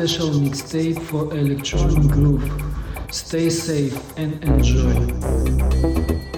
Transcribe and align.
special 0.00 0.30
mixtape 0.30 0.98
for 0.98 1.30
electronic 1.36 2.10
groove. 2.10 2.50
Stay 3.10 3.50
safe 3.50 3.94
and 4.16 4.42
enjoy. 4.42 6.29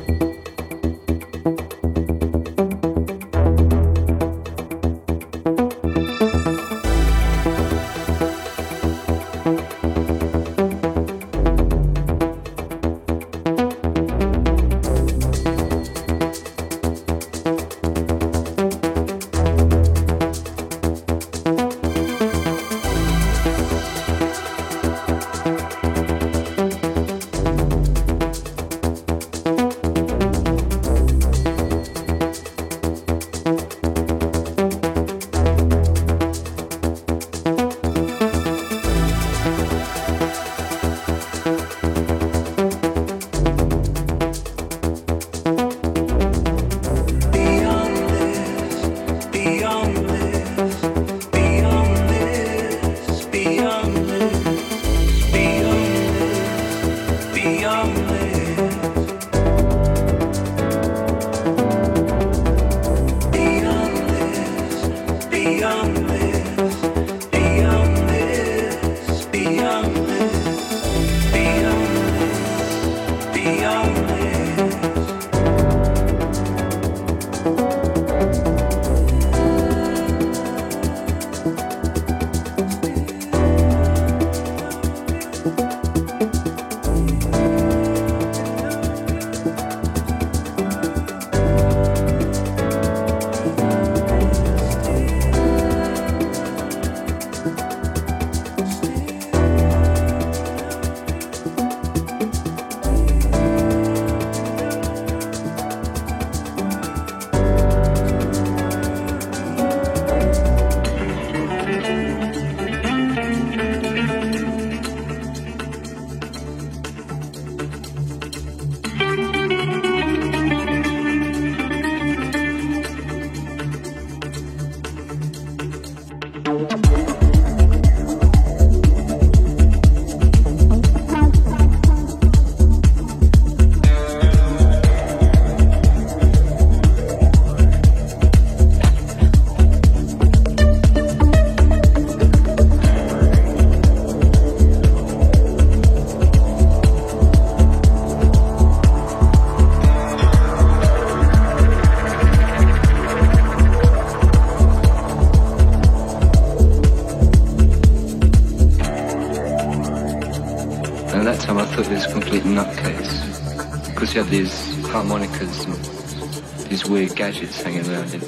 Weird 167.42 167.54
hanging 167.54 167.88
around 167.90 168.10
him. 168.10 168.20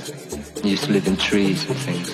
He 0.63 0.71
used 0.71 0.85
to 0.85 0.93
live 0.93 1.07
in 1.07 1.17
trees 1.17 1.65
and 1.69 1.77
things. 1.77 2.14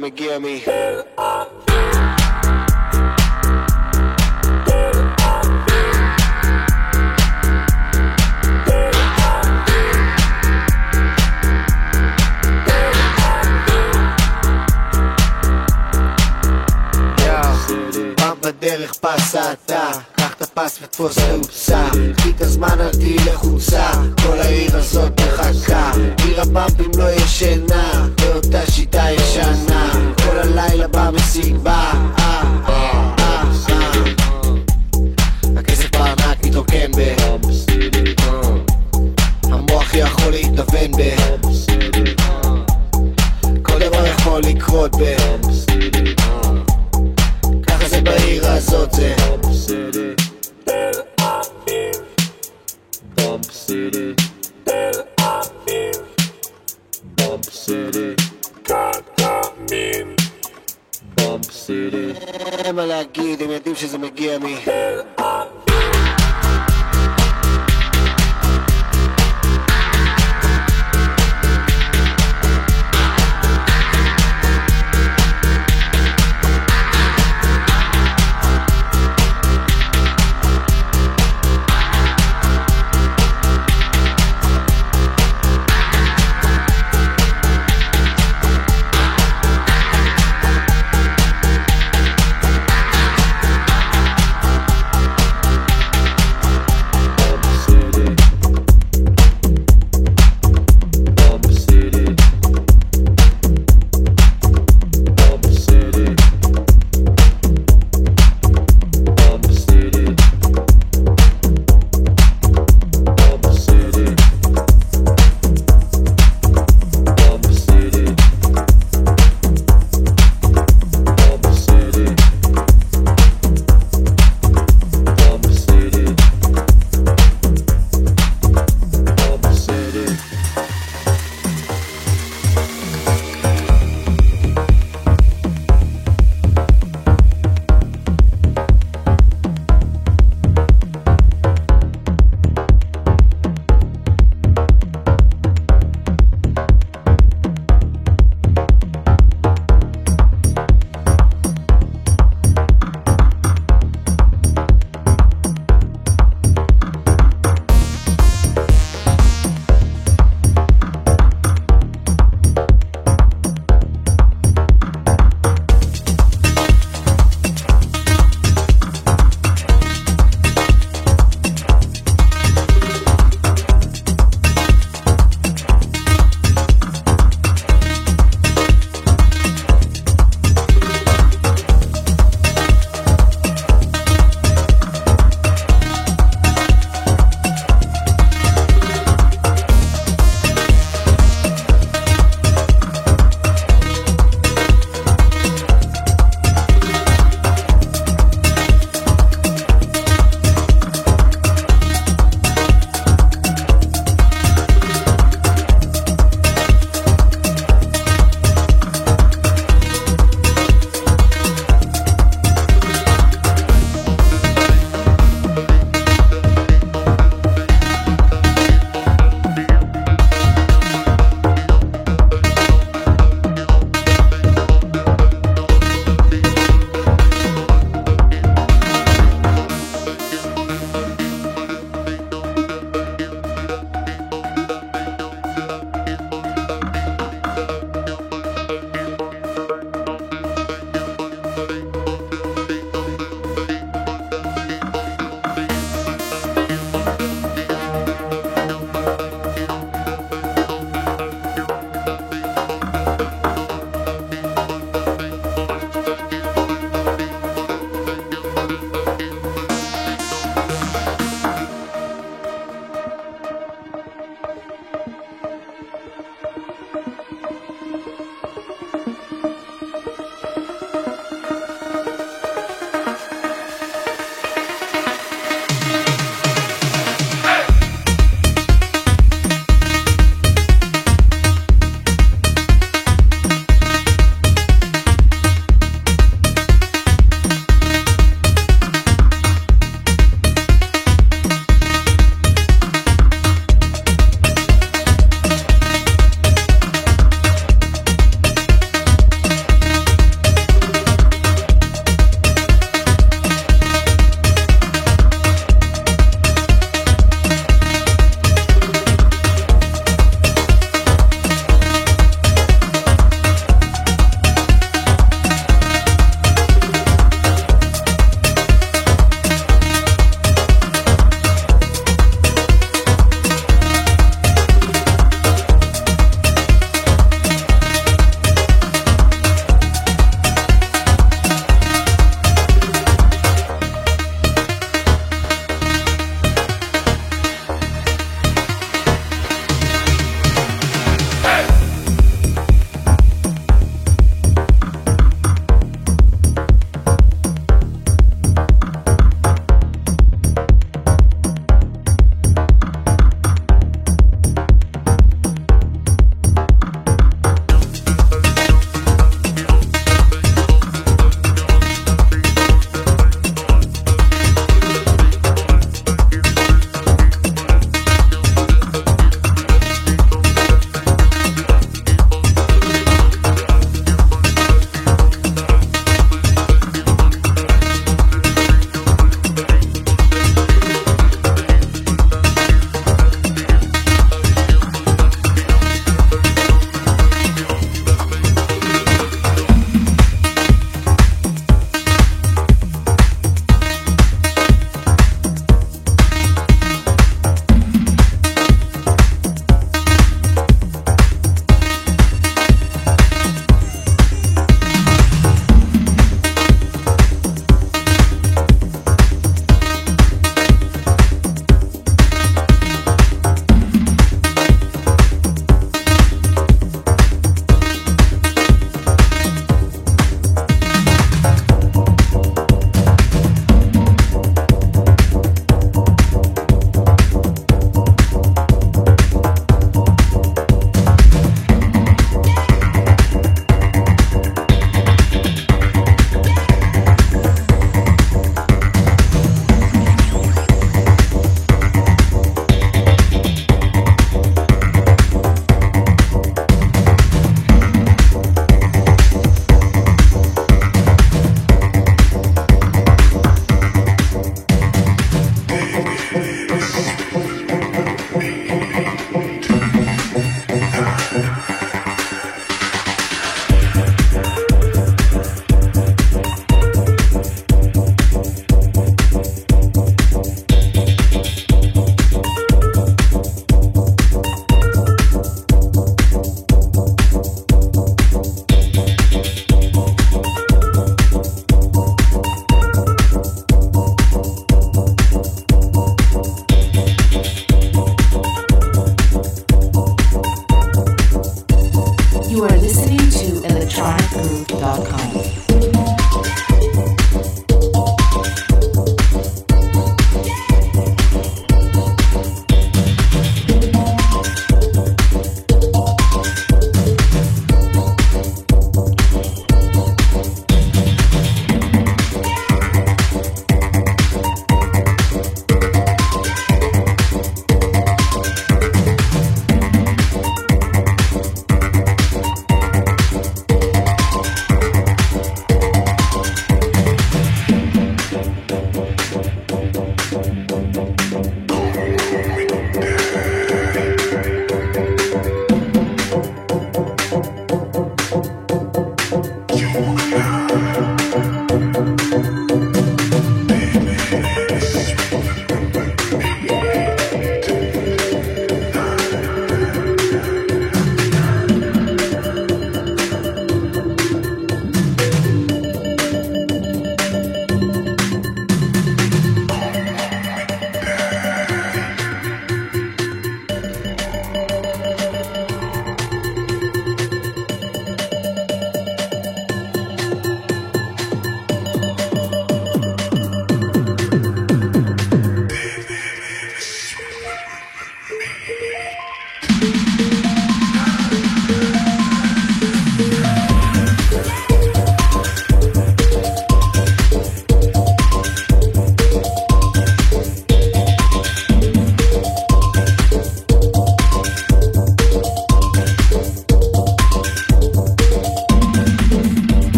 to 0.00 0.10
McGillivray. 0.10 0.77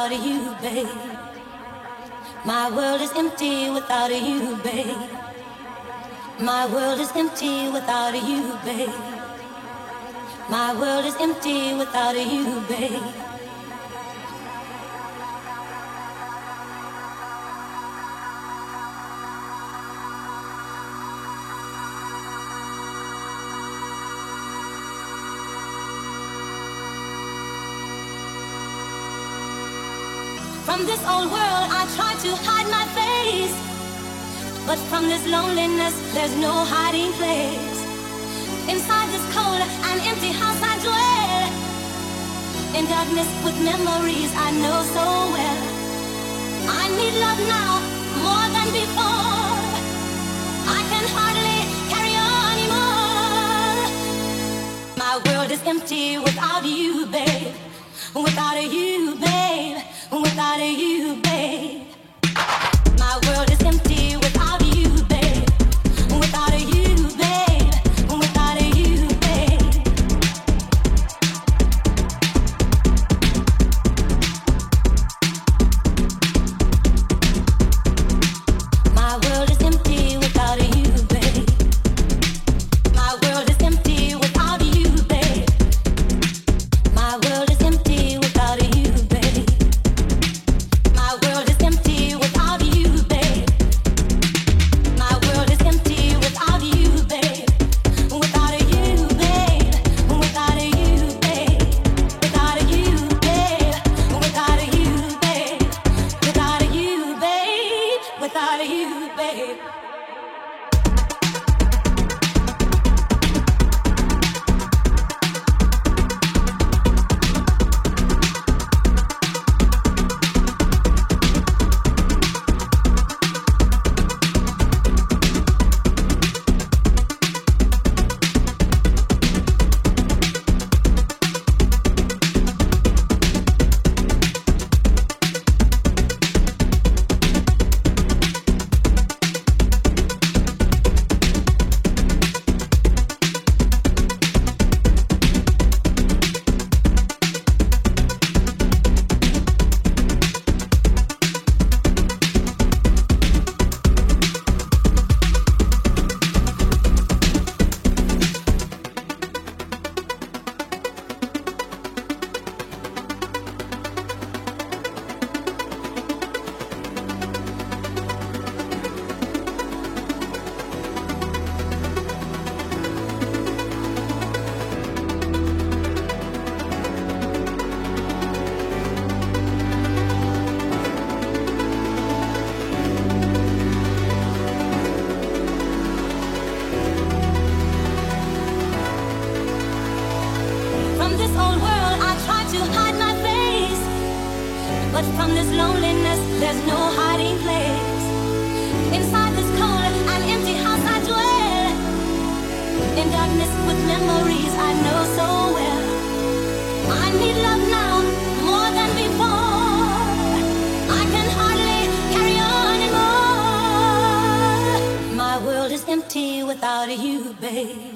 Without 0.00 0.24
you, 0.24 0.54
babe. 0.62 0.88
My 2.44 2.70
world 2.74 3.02
is 3.02 3.12
empty 3.14 3.70
without 3.70 4.10
you, 4.10 4.56
babe. 4.64 4.96
My 6.40 6.66
world 6.72 7.00
is 7.00 7.14
empty 7.14 7.68
without 7.68 8.14
you, 8.14 8.58
babe. 8.64 8.88
My 10.48 10.72
world 10.72 11.04
is 11.04 11.16
empty 11.20 11.74
without 11.74 12.16
you, 12.16 12.62
babe. 12.66 13.29
This 31.00 31.08
old 31.08 31.30
world, 31.30 31.66
I 31.80 31.86
try 31.96 32.12
to 32.24 32.30
hide 32.44 32.68
my 32.68 32.84
face. 32.98 33.54
But 34.66 34.78
from 34.90 35.08
this 35.08 35.24
loneliness, 35.26 35.94
there's 36.14 36.36
no 36.36 36.52
hiding 36.52 37.12
place. 37.12 37.78
Inside 38.68 39.08
this 39.14 39.24
cold 39.34 39.60
and 39.88 40.00
empty 40.10 40.32
house, 40.32 40.60
I 40.62 40.74
dwell. 40.84 41.48
In 42.78 42.84
darkness 42.86 43.28
with 43.44 43.56
memories 43.64 44.32
I 44.36 44.50
know 44.62 44.78
so 44.96 45.06
well. 45.36 45.62
I 46.68 46.84
need 46.98 47.14
love 47.24 47.40
now 47.58 47.72
more 48.26 48.46
than 48.56 48.68
before. 48.80 49.56
I 50.78 50.80
can 50.90 51.04
hardly 51.16 51.60
carry 51.92 52.14
on 52.28 52.44
anymore. 52.56 53.88
My 55.04 55.14
world 55.26 55.50
is 55.50 55.62
empty 55.66 56.18
without 56.18 56.64
you, 56.64 57.06
babe. 57.06 57.54
Without 58.14 58.62
you, 58.62 59.14
babe 59.16 59.89
without 60.12 60.58
you, 60.58 61.16
babe. 61.22 61.86
My 62.98 63.18
world 63.26 63.50
is 63.50 63.62
empty 63.62 63.89
without 216.60 216.88
a 216.88 216.94
you, 216.94 217.32
babe. 217.40 217.89